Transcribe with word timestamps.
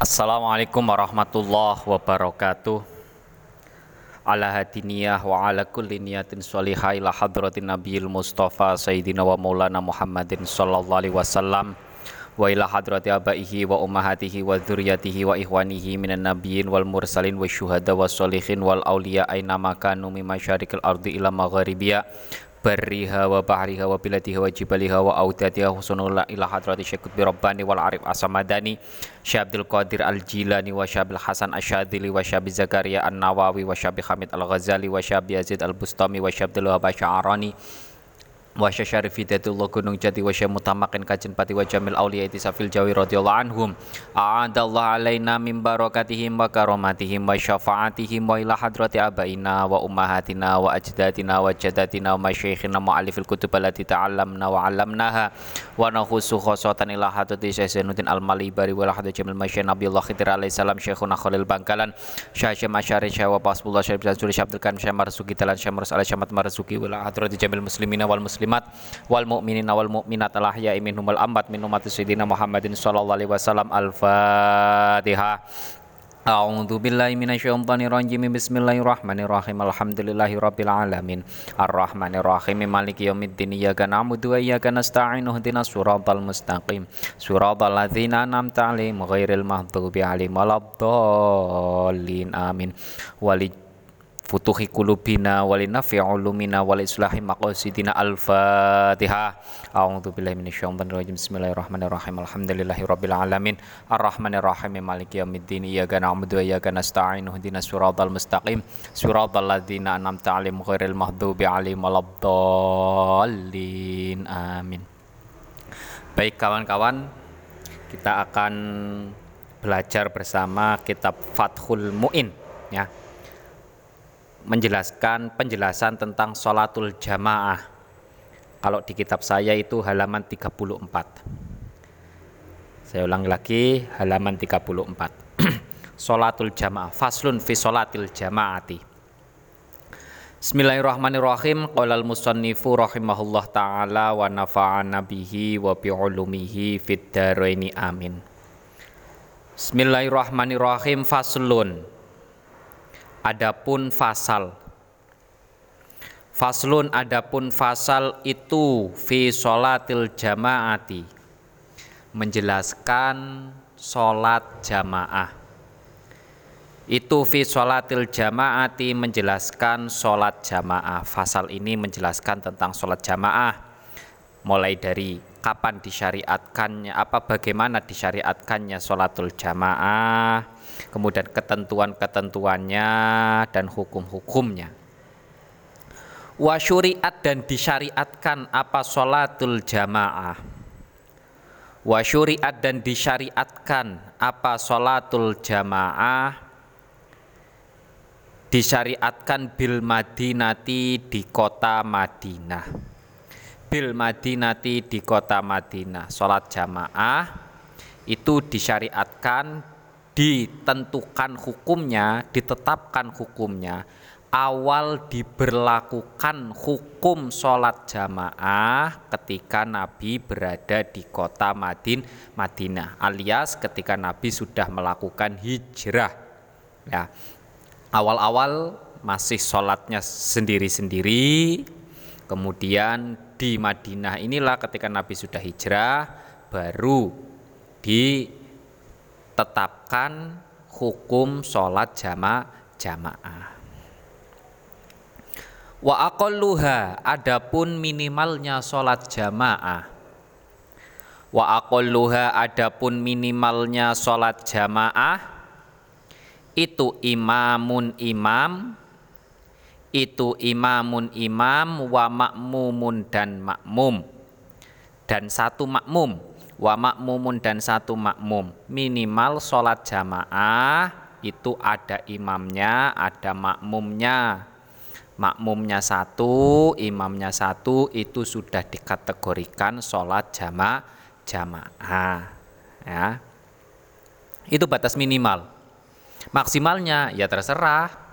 Assalamualaikum 0.00 0.80
warahmatullahi 0.80 1.84
wabarakatuh. 1.84 2.80
Ala 4.24 4.48
hadiniyah 4.48 5.20
wa 5.20 5.44
ala 5.44 5.68
kulli 5.68 6.00
niyatin 6.00 6.40
salihah 6.40 6.96
ila 6.96 7.12
hadratin 7.12 7.68
nabiyil 7.68 8.08
mustafa 8.08 8.80
sayyidina 8.80 9.20
wa 9.20 9.36
maulana 9.36 9.76
muhammadin 9.84 10.48
sallallahu 10.48 11.04
alaihi 11.04 11.12
wasallam. 11.12 11.76
Wa 12.32 12.48
ila 12.48 12.64
hadrati 12.64 13.12
abaihi 13.12 13.68
wa 13.68 13.76
ummahatihi 13.84 14.40
wa 14.40 14.56
dzurriyyatihi 14.56 15.28
wa 15.28 15.36
ihwanihi 15.36 16.00
minan 16.00 16.24
nabiyyin 16.24 16.72
wal 16.72 16.88
mursalin 16.88 17.36
wa 17.36 17.44
syuhada 17.44 17.92
wa 17.92 18.08
sholihin 18.08 18.64
wal 18.64 18.80
auliya 18.88 19.28
aina 19.28 19.60
makanu 19.60 20.08
min 20.08 20.24
masyarikil 20.24 20.80
ardi 20.80 21.20
ila 21.20 21.28
magharibiya 21.28 22.08
barriha 22.60 23.24
wa 23.24 23.40
bahriha 23.40 23.88
wa 23.88 23.96
biladiha 23.96 24.40
wa 24.40 24.50
jibaliha 24.52 25.00
wa 25.00 25.16
audatiha 25.16 25.72
husnul 25.72 26.20
ila 26.28 26.46
hadrati 26.46 26.84
syekh 26.84 27.08
bi 27.16 27.24
rabbani 27.24 27.64
wal 27.64 27.80
arif 27.80 28.04
asamadani. 28.04 28.76
Syabdul 29.24 29.64
qadir 29.64 30.04
al 30.04 30.20
jilani 30.20 30.72
wa 30.72 30.84
syabil 30.84 31.16
hasan 31.16 31.56
asyadili 31.56 32.12
wa 32.12 32.20
syabi 32.24 32.52
zakaria 32.52 33.04
an 33.04 33.20
nawawi 38.56 38.66
wa 38.66 38.74
syabi 38.74 38.90
hamid 38.90 38.90
al 38.90 38.90
ghazali 38.90 38.90
wa 38.90 38.90
syabi 38.90 38.90
yazid 38.90 38.90
al 38.90 38.90
bustami 38.90 38.90
wa 38.90 38.90
syabdul 38.90 38.90
wahab 38.90 38.90
sya'arani 38.90 38.90
wa 38.90 38.90
syarif 38.90 39.14
hidatullah 39.14 39.68
gunung 39.70 39.96
jati 39.96 40.20
wa 40.22 40.32
mutamakin 40.50 41.02
kajen 41.06 41.32
pati 41.38 41.54
wa 41.54 41.64
jamil 41.64 41.94
awliya 41.94 42.26
safil 42.34 42.66
jawi 42.66 42.90
radhiyallahu 42.90 43.40
anhum. 43.46 43.70
A'adallahu 44.14 44.98
alaina 44.98 45.38
min 45.38 45.62
barakatihim 45.62 46.34
wa 46.34 46.50
karomatihim 46.50 47.22
wa 47.22 47.38
syafaatihim 47.38 48.26
wa 48.26 48.42
ila 48.42 48.58
hadrati 48.58 48.98
abaina 48.98 49.70
wa 49.70 49.78
ummahatina 49.86 50.58
wa 50.58 50.74
ajdatina 50.74 51.38
wa 51.38 51.54
jadatina 51.54 52.18
wa 52.18 52.26
masyaikhina 52.26 52.82
mu'alifil 52.82 53.22
kutub 53.22 53.54
allati 53.54 53.86
ta'allamna 53.86 54.50
wa 54.50 54.66
'allamnaha. 54.66 55.30
Wa 55.78 55.88
nakhusu 55.94 56.42
khosatan 56.42 56.90
ila 56.98 57.08
hadrati 57.08 57.54
Syekh 57.54 57.86
al-Malibari 57.86 58.74
wa 58.74 58.90
hadrati 58.90 59.22
jamil 59.22 59.38
masyaikh 59.38 59.64
Nabiullah 59.64 60.02
Khidir 60.02 60.28
alaihi 60.28 60.52
salam 60.52 60.76
Syekhuna 60.76 61.16
Khalil 61.16 61.46
Bangkalan 61.46 61.94
Syekh 62.34 62.66
Masyari 62.66 63.08
Syekh 63.08 63.30
wa 63.30 63.38
Pasbullah 63.38 63.80
Syekh 63.80 64.02
Abdul 64.02 64.34
Syekh 64.34 64.44
Abdul 64.44 64.60
Karim 64.60 64.76
Syekh 64.82 64.92
Marzuki 64.92 65.34
Talan 65.38 65.56
Syekh 65.56 65.72
Marzuki 65.72 66.76
wa 66.76 67.06
hadrati 67.06 67.38
muslimina 67.60 68.04
wal 68.04 68.20
muslimin 68.20 68.39
muslimat 68.40 68.64
wal 69.12 69.28
mu'minin 69.28 69.68
wal 69.68 69.92
mu'minat 70.00 70.32
al 70.40 70.56
ahya'i 70.56 70.80
minhum 70.80 71.04
wal 71.04 71.20
ambat 71.20 71.52
min 71.52 71.60
ummati 71.60 71.92
sayyidina 71.92 72.24
Muhammadin 72.24 72.72
sallallahu 72.72 73.20
alaihi 73.20 73.28
wasallam 73.28 73.68
al-Fatihah 73.68 75.44
A'udzu 76.20 76.76
billahi 76.84 77.16
minasyaitonir 77.16 77.88
rajim. 77.88 78.28
Bismillahirrahmanirrahim. 78.28 79.56
Alhamdulillahi 79.56 80.36
rabbil 80.36 80.68
alamin. 80.68 81.24
Arrahmanir 81.56 82.20
rahim. 82.20 82.60
Maliki 82.68 83.08
yaumiddin. 83.08 83.56
Iyyaka 83.56 83.88
na'budu 83.88 84.36
wa 84.36 84.38
iyyaka 84.38 84.68
nasta'in. 84.68 85.24
Ihdinas 85.24 85.72
siratal 85.72 86.20
mustaqim. 86.20 86.84
Siratal 87.16 87.72
ladzina 87.72 88.28
an'amta 88.28 88.68
'alaihim 88.68 89.00
ghairil 89.00 89.48
maghdubi 89.48 90.04
alaihim 90.04 90.36
waladdallin. 90.36 92.36
Amin. 92.36 92.76
Walid 93.16 93.56
futuhi 94.30 94.70
kulubina 94.70 95.42
walinafi 95.42 95.98
ulumina 95.98 96.62
wal 96.62 96.78
islahi 96.78 97.18
maqasidina 97.18 97.90
al-fatihah 97.90 99.34
a'udzu 99.74 100.14
billahi 100.14 100.38
minasyaitonir 100.38 101.02
rajim 101.02 101.18
bismillahirrahmanirrahim. 101.18 102.22
Alhamdulillahi 102.22 102.86
rabbil 102.86 103.10
alamin. 103.10 103.58
Arrahmanir 103.90 104.46
rahim 104.46 104.78
maliki 104.78 105.18
yaumiddin. 105.18 105.66
Iyyaka 105.66 105.98
na'budu 105.98 106.38
wa 106.38 106.46
iyyaka 106.46 106.70
nasta'in. 106.70 107.26
Ihdinas 107.26 107.66
siratal 107.66 108.14
mustaqim. 108.14 108.62
Siratal 108.94 109.50
ladzina 109.50 109.98
an'amta 109.98 110.38
'alaihim 110.38 110.62
ghairil 110.62 110.94
maghdubi 110.94 111.42
'alaihim 111.50 111.82
waladdallin. 111.82 113.50
Amin. 114.30 114.86
Baik 116.14 116.38
kawan-kawan 116.38 117.10
kita 117.90 118.30
akan 118.30 118.54
belajar 119.58 120.14
bersama 120.14 120.78
kitab 120.86 121.18
Fathul 121.18 121.90
Mu'in 121.90 122.30
ya 122.70 122.86
menjelaskan 124.44 125.36
penjelasan 125.36 126.00
tentang 126.00 126.32
sholatul 126.32 126.96
jamaah. 126.96 127.60
Kalau 128.60 128.84
di 128.84 128.92
kitab 128.92 129.24
saya 129.24 129.56
itu 129.56 129.80
halaman 129.80 130.24
34. 130.24 132.84
Saya 132.84 133.08
ulangi 133.08 133.28
lagi 133.28 133.62
halaman 133.96 134.36
34. 134.36 135.48
sholatul 136.04 136.52
jamaah, 136.52 136.92
faslun 136.92 137.40
fi 137.40 137.56
sholatil 137.56 138.12
jamaati. 138.12 138.90
Bismillahirrahmanirrahim. 140.40 141.68
Qala 141.76 142.00
al-musannifu 142.00 142.72
rahimahullah 142.72 143.44
taala 143.52 144.16
wa 144.16 144.24
nafa'ana 144.24 145.04
bihi 145.04 145.60
wa 145.60 145.76
bi 145.76 145.92
ulumihi 145.92 146.80
fid 146.80 147.12
amin. 147.76 148.24
Bismillahirrahmanirrahim. 149.52 151.04
Faslun 151.04 151.84
Adapun 153.20 153.92
fasal. 153.92 154.56
Faslun 156.32 156.88
adapun 156.88 157.52
fasal 157.52 158.16
itu 158.24 158.88
fi 158.96 159.28
sholatil 159.28 160.16
jamaati. 160.16 161.04
Menjelaskan 162.16 163.16
sholat 163.76 164.64
jamaah. 164.64 165.36
Itu 166.88 167.28
fi 167.28 167.44
sholatil 167.44 168.08
jamaati 168.08 168.96
menjelaskan 168.96 169.92
sholat 169.92 170.40
jamaah. 170.40 171.04
Fasal 171.04 171.52
ini 171.52 171.76
menjelaskan 171.76 172.40
tentang 172.40 172.72
sholat 172.72 173.04
jamaah. 173.04 173.52
Mulai 174.48 174.80
dari 174.80 175.20
kapan 175.44 175.76
disyariatkannya 175.76 176.96
apa 176.96 177.20
bagaimana 177.28 177.84
disyariatkannya 177.84 178.80
sholatul 178.80 179.28
jamaah 179.36 180.59
kemudian 180.88 181.28
ketentuan-ketentuannya 181.28 182.90
dan 183.52 183.66
hukum-hukumnya. 183.68 184.72
Wa 186.40 186.56
syuriat 186.56 187.20
dan 187.20 187.44
disyariatkan 187.44 188.48
apa 188.48 188.80
sholatul 188.80 189.60
jamaah. 189.60 190.40
Wa 191.84 192.00
syuriat 192.00 192.56
dan 192.64 192.80
disyariatkan 192.80 194.16
apa 194.16 194.56
sholatul 194.56 195.36
jamaah. 195.44 196.48
Disyariatkan 198.50 199.54
bil 199.54 199.84
madinati 199.84 200.98
di 201.06 201.22
kota 201.28 201.84
Madinah. 201.86 202.66
Bil 203.70 203.94
madinati 203.94 204.82
di 204.82 204.98
kota 205.06 205.38
Madinah. 205.38 206.10
Sholat 206.10 206.50
jamaah 206.50 207.50
itu 208.10 208.42
disyariatkan 208.42 209.69
ditentukan 210.20 211.40
hukumnya, 211.40 212.28
ditetapkan 212.28 213.08
hukumnya, 213.08 213.88
awal 214.28 215.08
diberlakukan 215.08 216.52
hukum 216.52 217.32
sholat 217.32 217.88
jamaah 217.88 219.08
ketika 219.08 219.64
Nabi 219.64 220.20
berada 220.20 220.84
di 220.84 221.08
kota 221.08 221.56
Madin, 221.56 222.04
Madinah, 222.36 223.00
alias 223.00 223.56
ketika 223.56 223.96
Nabi 223.96 224.28
sudah 224.28 224.68
melakukan 224.68 225.40
hijrah. 225.40 226.12
Ya, 226.84 227.08
awal-awal 227.88 228.76
masih 229.00 229.40
sholatnya 229.40 230.04
sendiri-sendiri, 230.04 231.64
kemudian 232.28 233.16
di 233.40 233.56
Madinah 233.56 234.20
inilah 234.20 234.60
ketika 234.60 234.92
Nabi 234.92 235.16
sudah 235.16 235.40
hijrah, 235.40 236.12
baru 236.52 237.08
di 237.80 238.36
tetapkan 239.40 240.36
hukum 240.68 241.40
sholat 241.40 241.96
jama 241.96 242.44
jamaah. 242.76 243.56
Wa 245.80 246.12
aqalluha 246.12 247.00
adapun 247.00 247.80
minimalnya 247.80 248.60
sholat 248.60 249.08
jamaah. 249.08 249.88
Wa 251.32 251.56
aqalluha 251.56 252.36
adapun 252.36 253.00
minimalnya 253.00 253.96
sholat 253.96 254.44
jamaah 254.44 255.24
itu 256.52 257.00
imamun 257.00 257.96
imam 257.96 258.76
itu 259.96 260.36
imamun 260.36 261.08
imam 261.16 261.88
wa 261.88 262.04
makmumun 262.12 263.08
dan 263.08 263.40
makmum 263.40 264.04
dan 265.08 265.32
satu 265.32 265.64
makmum 265.64 266.29
wa 266.60 266.76
makmumun 266.76 267.40
dan 267.40 267.58
satu 267.58 267.96
makmum. 267.96 268.52
Minimal 268.68 269.40
sholat 269.40 269.80
jamaah 269.88 270.92
itu 271.24 271.56
ada 271.56 272.04
imamnya 272.04 272.92
ada 272.92 273.32
makmumnya. 273.32 274.46
Makmumnya 275.20 275.84
satu 275.84 276.72
imamnya 276.80 277.28
satu 277.32 277.92
itu 277.92 278.24
sudah 278.24 278.64
dikategorikan 278.64 279.80
sholat 279.80 280.32
jama 280.36 280.84
jamaah 281.24 282.28
ya. 282.84 283.20
Itu 284.48 284.64
batas 284.68 284.96
minimal. 284.96 285.48
Maksimalnya 286.32 287.12
ya 287.16 287.28
terserah. 287.28 288.12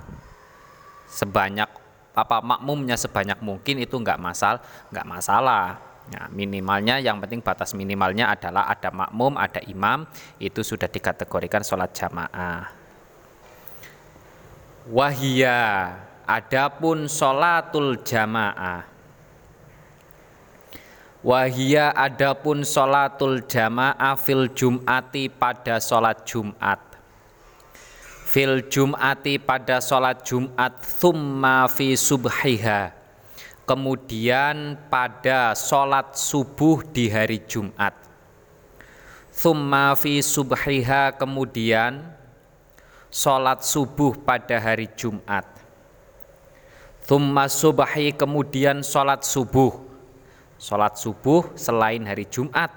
Sebanyak 1.08 1.72
apa 2.12 2.44
makmumnya 2.44 3.00
sebanyak 3.00 3.40
mungkin 3.40 3.80
itu 3.80 3.96
nggak 3.96 4.20
masal 4.20 4.60
nggak 4.92 5.08
masalah 5.08 5.80
Nah, 6.08 6.32
minimalnya 6.32 7.04
yang 7.04 7.20
penting 7.20 7.44
batas 7.44 7.76
minimalnya 7.76 8.32
adalah 8.32 8.72
ada 8.72 8.88
makmum, 8.96 9.36
ada 9.36 9.60
imam, 9.68 10.08
itu 10.40 10.64
sudah 10.64 10.88
dikategorikan 10.88 11.68
sholat 11.68 11.92
jamaah. 11.92 12.72
Wahia, 14.88 16.00
adapun 16.24 17.12
sholatul 17.12 18.00
jamaah. 18.08 18.88
Wahia 21.28 21.92
adapun 21.92 22.64
sholatul 22.64 23.44
jamaah 23.44 24.16
fil 24.16 24.48
jum'ati 24.48 25.28
pada 25.28 25.84
sholat 25.84 26.24
Jumat. 26.24 26.80
Fil 28.32 28.64
jum'ati 28.64 29.36
pada 29.44 29.84
sholat 29.84 30.24
Jumat 30.24 30.80
thumma 30.80 31.68
fi 31.68 32.00
subhiha 32.00 32.97
kemudian 33.68 34.80
pada 34.88 35.52
sholat 35.52 36.16
subuh 36.16 36.88
di 36.88 37.12
hari 37.12 37.44
Jumat. 37.44 37.92
Thumma 39.36 39.94
fi 40.00 40.24
subhiha 40.24 41.20
kemudian 41.20 42.00
sholat 43.12 43.62
subuh 43.68 44.16
pada 44.24 44.56
hari 44.58 44.88
Jumat. 44.96 45.44
Thumma 47.04 47.52
subhi 47.52 48.16
kemudian 48.16 48.82
sholat 48.82 49.28
subuh. 49.28 49.84
Sholat 50.58 50.98
subuh 50.98 51.54
selain 51.54 52.02
hari 52.02 52.26
Jumat 52.26 52.74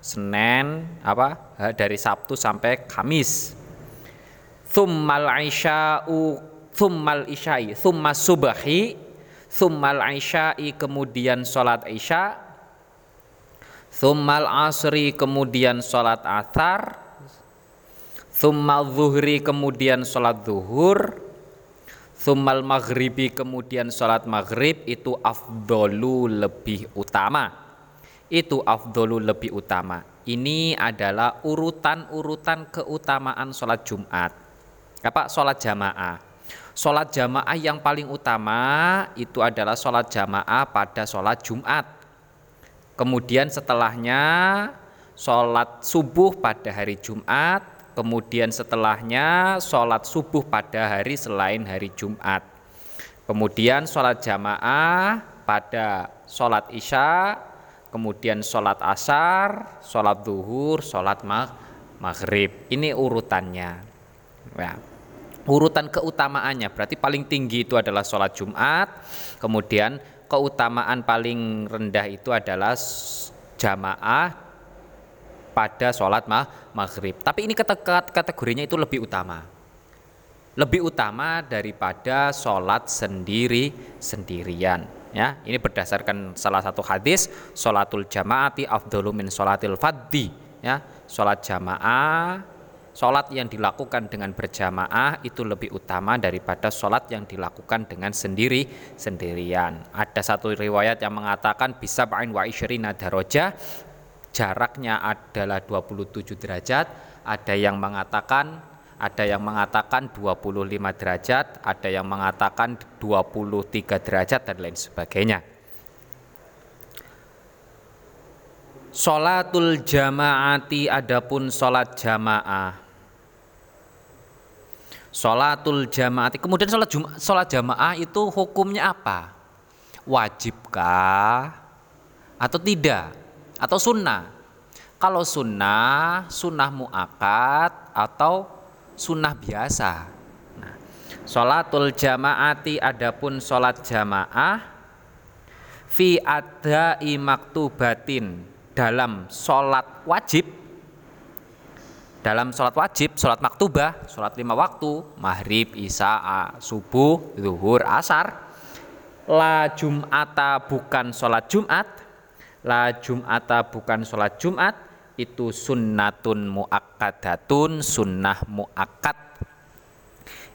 Senin 0.00 0.88
apa 1.04 1.54
dari 1.76 2.00
Sabtu 2.00 2.32
sampai 2.34 2.88
Kamis. 2.88 3.52
Thummal 4.66 5.28
isya'u 5.44 6.40
thummal 6.72 7.28
isyai 7.28 7.76
thumma 7.76 8.16
subhi 8.16 8.96
Thummal 9.50 9.98
isya'i 10.14 10.78
kemudian 10.78 11.42
sholat 11.42 11.82
isya. 11.90 12.38
Thummal 13.90 14.46
asri 14.46 15.10
kemudian 15.10 15.82
sholat 15.82 16.22
athar. 16.22 17.02
Thummal 18.30 18.86
zuhri 18.94 19.42
kemudian 19.42 20.06
sholat 20.06 20.46
zuhur. 20.46 21.18
Thummal 22.14 22.62
maghribi 22.62 23.34
kemudian 23.34 23.90
sholat 23.90 24.22
maghrib. 24.30 24.86
Itu 24.86 25.18
afdolu 25.18 26.30
lebih 26.30 26.86
utama. 26.94 27.50
Itu 28.30 28.62
afdolu 28.62 29.18
lebih 29.18 29.50
utama. 29.50 30.06
Ini 30.30 30.78
adalah 30.78 31.42
urutan-urutan 31.42 32.70
keutamaan 32.70 33.50
sholat 33.50 33.82
Jumat. 33.82 34.30
Apa? 35.02 35.26
Sholat 35.26 35.58
jamaah 35.58 36.29
Sholat 36.80 37.12
jamaah 37.12 37.60
yang 37.60 37.76
paling 37.76 38.08
utama 38.08 39.04
itu 39.12 39.44
adalah 39.44 39.76
sholat 39.76 40.08
jamaah 40.08 40.64
pada 40.64 41.04
sholat 41.04 41.36
Jumat. 41.44 41.84
Kemudian 42.96 43.52
setelahnya 43.52 44.24
sholat 45.12 45.84
subuh 45.84 46.40
pada 46.40 46.72
hari 46.72 46.96
Jumat. 46.96 47.60
Kemudian 47.92 48.48
setelahnya 48.48 49.60
sholat 49.60 50.08
subuh 50.08 50.40
pada 50.40 50.88
hari 50.88 51.20
selain 51.20 51.68
hari 51.68 51.92
Jumat. 51.92 52.40
Kemudian 53.28 53.84
sholat 53.84 54.24
jamaah 54.24 55.20
pada 55.44 56.08
sholat 56.24 56.64
isya, 56.72 57.36
kemudian 57.92 58.40
sholat 58.40 58.80
asar, 58.80 59.84
sholat 59.84 60.24
duhur, 60.24 60.80
sholat 60.80 61.20
maghrib. 62.00 62.72
Ini 62.72 62.96
urutannya. 62.96 63.70
Ya 64.56 64.99
urutan 65.48 65.88
keutamaannya 65.88 66.68
berarti 66.72 66.96
paling 66.98 67.28
tinggi 67.28 67.64
itu 67.64 67.76
adalah 67.76 68.04
sholat 68.04 68.32
Jumat 68.36 68.88
kemudian 69.40 70.00
keutamaan 70.30 71.02
paling 71.02 71.66
rendah 71.66 72.06
itu 72.06 72.30
adalah 72.30 72.78
jamaah 73.58 74.50
pada 75.50 75.90
sholat 75.90 76.24
maghrib. 76.72 77.18
Tapi 77.18 77.50
ini 77.50 77.58
kategorinya 77.58 78.62
itu 78.62 78.78
lebih 78.78 79.04
utama. 79.04 79.42
Lebih 80.54 80.86
utama 80.86 81.42
daripada 81.42 82.30
sholat 82.30 82.86
sendiri 82.86 83.74
sendirian 83.98 84.86
ya. 85.10 85.38
Ini 85.42 85.58
berdasarkan 85.58 86.38
salah 86.38 86.62
satu 86.62 86.82
hadis 86.86 87.30
sholatul 87.54 88.06
jamaati 88.06 88.66
afdalu 88.66 89.10
min 89.14 89.26
sholatil 89.30 89.74
faddi 89.74 90.30
ya. 90.62 90.78
Sholat 91.10 91.42
jamaah 91.42 92.49
Sholat 93.00 93.32
yang 93.32 93.48
dilakukan 93.48 94.12
dengan 94.12 94.36
berjamaah 94.36 95.24
itu 95.24 95.40
lebih 95.40 95.72
utama 95.72 96.20
daripada 96.20 96.68
sholat 96.68 97.08
yang 97.08 97.24
dilakukan 97.24 97.88
dengan 97.88 98.12
sendiri 98.12 98.68
sendirian. 98.92 99.88
Ada 99.96 100.20
satu 100.20 100.52
riwayat 100.52 101.00
yang 101.00 101.16
mengatakan 101.16 101.80
bisa 101.80 102.04
ba'in 102.04 102.28
wa 102.28 102.44
isyrina 102.44 102.92
daroja 102.92 103.56
jaraknya 104.36 105.00
adalah 105.00 105.64
27 105.64 106.36
derajat. 106.36 106.86
Ada 107.24 107.56
yang 107.56 107.80
mengatakan 107.80 108.68
ada 109.00 109.24
yang 109.24 109.40
mengatakan 109.40 110.12
25 110.12 110.92
derajat, 110.92 111.46
ada 111.64 111.88
yang 111.88 112.04
mengatakan 112.04 112.76
23 113.00 113.96
derajat 113.96 114.44
dan 114.44 114.56
lain 114.60 114.76
sebagainya. 114.76 115.40
Sholatul 118.92 119.88
jamaati 119.88 120.84
adapun 120.92 121.48
sholat 121.48 121.96
jamaah. 121.96 122.89
Sholatul 125.10 125.90
jamaati. 125.90 126.38
Kemudian 126.38 126.70
sholat 127.18 127.46
jamaah 127.50 127.98
itu 127.98 128.30
hukumnya 128.30 128.94
apa? 128.94 129.34
Wajibkah 130.06 131.50
atau 132.38 132.58
tidak? 132.62 133.14
Atau 133.58 133.76
sunnah? 133.76 134.30
Kalau 135.00 135.26
sunnah, 135.26 136.28
sunnah 136.30 136.70
muakat 136.70 137.72
atau 137.96 138.48
sunnah 138.94 139.32
biasa. 139.32 140.12
Nah, 140.60 140.76
sholatul 141.24 141.90
jamaati 141.90 142.78
adapun 142.78 143.40
sholat 143.40 143.80
jamaah 143.80 144.60
fi 145.88 146.20
adai 146.20 147.16
maktubatin 147.16 148.44
dalam 148.76 149.26
sholat 149.32 150.04
wajib 150.04 150.59
dalam 152.20 152.52
sholat 152.52 152.76
wajib, 152.76 153.16
sholat 153.16 153.40
maktubah, 153.40 154.04
sholat 154.04 154.36
lima 154.36 154.52
waktu, 154.52 155.00
maghrib, 155.16 155.72
isya, 155.72 156.52
subuh, 156.60 157.32
zuhur, 157.36 157.80
asar. 157.84 158.52
La 159.30 159.70
jum'ata 159.72 160.60
bukan 160.68 161.14
sholat 161.14 161.48
Jumat, 161.48 161.86
la 162.66 162.92
jum'ata 162.92 163.62
bukan 163.72 164.04
sholat 164.04 164.36
Jumat, 164.36 164.74
itu 165.16 165.48
sunnatun 165.54 166.44
muakkadatun, 166.48 167.80
sunnah 167.80 168.42
muakkad. 168.48 169.16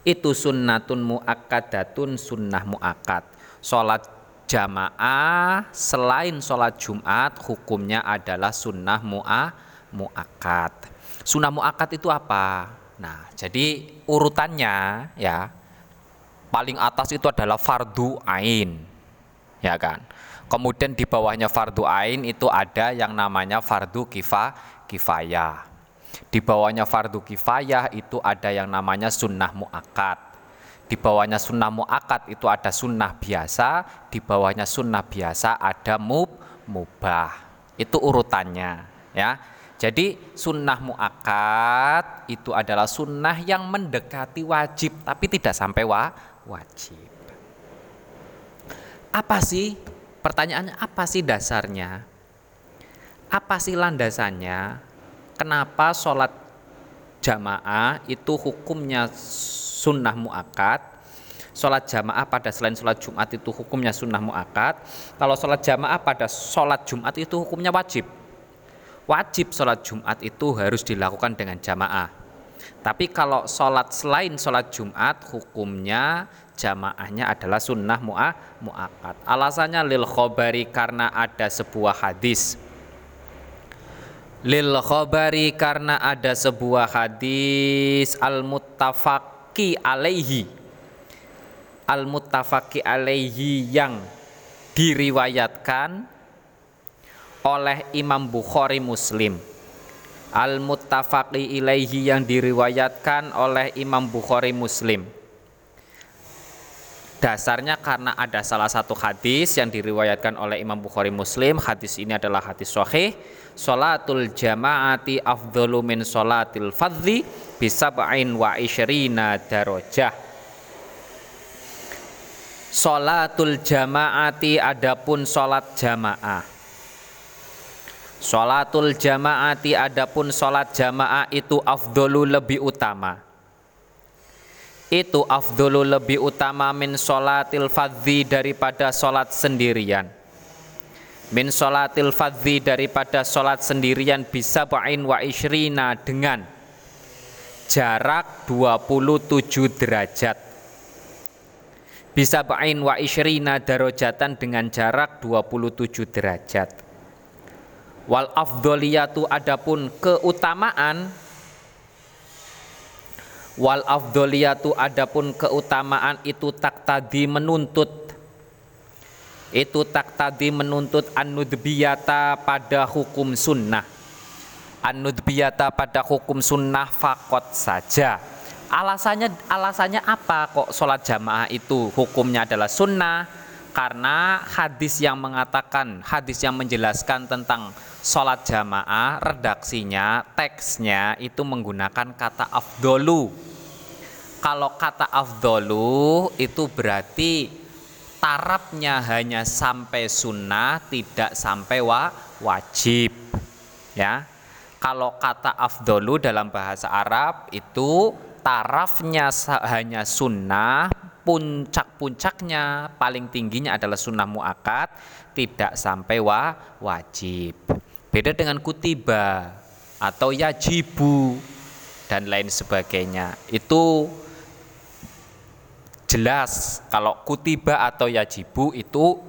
Itu 0.06 0.38
sunnatun 0.38 1.02
muakkadatun, 1.02 2.20
sunnah 2.20 2.62
muakkad. 2.62 3.26
Sholat 3.64 4.06
jamaah 4.46 5.66
selain 5.74 6.38
sholat 6.38 6.78
Jumat 6.78 7.42
hukumnya 7.42 8.06
adalah 8.06 8.54
sunnah 8.54 9.02
mu'a 9.02 9.50
mu'akad. 9.90 10.95
Sunnah 11.26 11.50
mu'akad 11.50 11.98
itu 11.98 12.14
apa? 12.14 12.70
Nah, 13.02 13.28
jadi 13.34 13.90
urutannya 14.06 15.10
ya 15.18 15.50
paling 16.54 16.78
atas 16.78 17.12
itu 17.12 17.26
adalah 17.26 17.58
fardu 17.58 18.22
ain. 18.24 18.78
Ya 19.60 19.76
kan? 19.82 20.06
Kemudian 20.46 20.94
di 20.94 21.10
bawahnya 21.10 21.50
fardu 21.50 21.90
ain 21.90 22.22
itu 22.24 22.46
ada 22.46 22.94
yang 22.94 23.18
namanya 23.18 23.60
fardu 23.60 24.06
kifa 24.06 24.54
kifayah. 24.86 25.66
Di 26.30 26.40
bawahnya 26.40 26.86
fardu 26.86 27.26
kifayah 27.26 27.90
itu 27.92 28.22
ada 28.22 28.54
yang 28.54 28.70
namanya 28.70 29.10
sunnah 29.10 29.50
mu'akad 29.50 30.36
di 30.86 30.94
bawahnya 30.94 31.42
sunnah 31.42 31.74
muakat 31.74 32.30
itu 32.30 32.46
ada 32.46 32.70
sunnah 32.70 33.18
biasa, 33.18 33.82
di 34.14 34.22
bawahnya 34.22 34.70
sunnah 34.70 35.02
biasa 35.02 35.58
ada 35.58 35.98
mub 35.98 36.30
mubah. 36.70 37.34
Itu 37.74 37.98
urutannya, 37.98 38.86
ya. 39.18 39.55
Jadi 39.76 40.16
sunnah 40.32 40.80
muakat 40.80 42.32
itu 42.32 42.56
adalah 42.56 42.88
sunnah 42.88 43.36
yang 43.44 43.68
mendekati 43.68 44.40
wajib 44.48 45.04
tapi 45.04 45.28
tidak 45.28 45.52
sampai 45.52 45.84
wa 45.84 46.16
wajib. 46.48 47.12
Apa 49.12 49.44
sih? 49.44 49.76
Pertanyaannya 50.24 50.80
apa 50.80 51.04
sih 51.06 51.22
dasarnya? 51.22 52.08
Apa 53.28 53.60
sih 53.60 53.76
landasannya? 53.76 54.80
Kenapa 55.36 55.92
sholat 55.92 56.32
jamaah 57.20 58.00
itu 58.08 58.34
hukumnya 58.40 59.12
sunnah 59.16 60.16
muakat 60.16 60.96
Sholat 61.56 61.88
jamaah 61.88 62.28
pada 62.28 62.52
selain 62.52 62.76
sholat 62.76 63.00
Jumat 63.00 63.32
itu 63.32 63.48
hukumnya 63.48 63.96
sunnah 63.96 64.20
muakat 64.20 64.76
Kalau 65.16 65.40
sholat 65.40 65.64
jamaah 65.64 65.96
pada 66.04 66.28
sholat 66.28 66.84
Jumat 66.84 67.16
itu 67.16 67.36
hukumnya 67.40 67.72
wajib. 67.72 68.04
Wajib 69.06 69.54
sholat 69.54 69.86
Jumat 69.86 70.18
itu 70.26 70.58
harus 70.58 70.82
dilakukan 70.82 71.38
dengan 71.38 71.62
jamaah. 71.62 72.10
Tapi 72.82 73.10
kalau 73.14 73.46
sholat 73.46 73.94
selain 73.94 74.34
sholat 74.34 74.74
Jumat 74.74 75.22
hukumnya 75.30 76.26
jamaahnya 76.58 77.30
adalah 77.30 77.62
sunnah 77.62 78.02
mu'a, 78.02 78.34
mu'akad. 78.66 79.14
Alasannya 79.30 79.86
lil 79.86 80.06
khobari 80.10 80.66
karena 80.74 81.14
ada 81.14 81.46
sebuah 81.46 81.94
hadis. 81.94 82.58
Lil 84.42 84.74
khobari 84.82 85.54
karena 85.54 86.02
ada 86.02 86.34
sebuah 86.34 86.90
hadis 86.90 88.18
al 88.18 88.42
muttafaqi 88.42 89.78
alaihi. 89.86 90.50
Al 91.86 92.10
muttafaqi 92.10 92.82
alaihi 92.82 93.70
yang 93.70 94.02
diriwayatkan 94.74 96.15
oleh 97.46 97.86
Imam 97.94 98.26
Bukhari 98.26 98.82
Muslim. 98.82 99.38
Al 100.36 100.60
muttafaqi 100.60 101.56
ilaihi 101.62 102.12
yang 102.12 102.26
diriwayatkan 102.26 103.32
oleh 103.38 103.72
Imam 103.80 104.10
Bukhari 104.10 104.52
Muslim. 104.52 105.06
Dasarnya 107.22 107.80
karena 107.80 108.12
ada 108.20 108.44
salah 108.44 108.68
satu 108.68 108.92
hadis 108.92 109.56
yang 109.56 109.72
diriwayatkan 109.72 110.36
oleh 110.36 110.60
Imam 110.60 110.76
Bukhari 110.76 111.14
Muslim. 111.14 111.62
Hadis 111.62 111.96
ini 112.02 112.18
adalah 112.18 112.44
hadis 112.44 112.76
sahih. 112.76 113.16
Salatul 113.56 114.36
jama'ati 114.36 115.24
afdalu 115.24 115.80
min 115.80 116.00
salatil 116.04 116.76
fadhi 116.76 117.24
bisab'in 117.56 118.36
wa 118.36 118.60
isyrina 118.60 119.40
darajah. 119.40 120.12
Salatul 122.76 123.64
jama'ati 123.64 124.60
adapun 124.60 125.24
salat 125.24 125.72
jamaah 125.80 126.55
Sholatul 128.24 128.96
jamaati 128.96 129.76
adapun 129.76 130.32
sholat 130.32 130.72
jamaah 130.72 131.28
itu 131.32 131.60
afdolu 131.60 132.24
lebih 132.24 132.64
utama. 132.64 133.20
Itu 134.88 135.28
afdolu 135.28 135.84
lebih 135.84 136.24
utama 136.24 136.72
min 136.72 136.96
sholatil 136.96 137.68
fadhi 137.68 138.24
daripada 138.24 138.96
sholat 138.96 139.36
sendirian. 139.36 140.08
Min 141.34 141.52
sholatil 141.52 142.14
fadhi 142.16 142.62
daripada 142.62 143.26
sholat 143.26 143.60
sendirian 143.66 144.24
bisa 144.24 144.64
ba'in 144.64 145.04
wa 145.04 145.20
ishrina 145.20 145.98
dengan 145.98 146.46
jarak 147.68 148.48
27 148.48 149.74
derajat. 149.76 150.38
Bisa 152.16 152.48
ba'in 152.48 152.80
wa 152.80 152.96
ishrina 152.96 153.60
darojatan 153.60 154.40
dengan 154.40 154.72
jarak 154.72 155.20
27 155.20 156.08
derajat 156.14 156.85
wal 158.06 158.30
afdoliyatu 158.34 159.26
adapun 159.26 159.90
keutamaan 159.98 161.10
wal 163.56 163.82
afdoliyatu 163.88 164.76
adapun 164.76 165.32
keutamaan 165.34 166.20
itu 166.28 166.52
tak 166.56 166.84
tadi 166.84 167.26
menuntut. 167.26 168.08
Itu 169.56 169.88
tak 169.88 170.20
tadi 170.20 170.52
menuntut 170.52 171.16
anudbiyata 171.16 172.44
pada 172.44 172.84
hukum 172.84 173.40
sunnah. 173.40 173.88
Anudbiyata 174.84 175.72
pada 175.72 176.04
hukum 176.04 176.44
sunnah 176.44 176.92
fakot 176.92 177.56
saja. 177.56 178.20
Alasannya 178.68 179.32
alasannya 179.48 180.02
apa 180.04 180.52
kok 180.52 180.70
sholat 180.76 181.06
jamaah 181.06 181.48
itu 181.48 181.88
hukumnya 181.96 182.44
adalah 182.44 182.68
sunnah 182.68 183.45
karena 183.76 184.40
hadis 184.40 185.04
yang 185.04 185.20
mengatakan 185.20 186.00
hadis 186.00 186.40
yang 186.40 186.56
menjelaskan 186.56 187.28
tentang 187.28 187.76
sholat 188.00 188.48
jamaah 188.48 189.20
redaksinya 189.20 190.24
teksnya 190.32 191.20
itu 191.20 191.44
menggunakan 191.44 192.16
kata 192.16 192.48
afdolu. 192.56 193.36
Kalau 194.40 194.80
kata 194.80 195.12
afdolu 195.12 196.32
itu 196.40 196.72
berarti 196.72 197.52
tarafnya 198.24 199.04
hanya 199.04 199.44
sampai 199.44 200.08
sunnah 200.08 200.80
tidak 200.88 201.36
sampai 201.36 201.84
wa, 201.84 202.16
wajib 202.40 203.12
ya. 203.92 204.24
Kalau 204.80 205.20
kata 205.20 205.52
afdolu 205.52 206.16
dalam 206.16 206.48
bahasa 206.48 206.88
Arab 206.88 207.52
itu 207.52 208.16
tarafnya 208.40 209.34
hanya 209.68 210.08
sunnah 210.08 210.88
puncak-puncaknya 211.26 212.96
paling 213.02 213.28
tingginya 213.34 213.74
adalah 213.76 213.98
sunnah 213.98 214.30
muakat 214.30 214.94
tidak 215.36 215.76
sampai 215.76 216.24
wa, 216.24 216.56
wajib. 216.80 217.58
Beda 218.14 218.32
dengan 218.32 218.64
kutiba 218.64 219.52
atau 220.00 220.32
yajibu 220.32 221.36
dan 222.08 222.32
lain 222.32 222.48
sebagainya. 222.48 223.36
Itu 223.52 224.08
jelas 226.08 226.80
kalau 226.88 227.20
kutiba 227.28 227.84
atau 227.84 228.08
yajibu 228.08 228.72
itu 228.72 229.20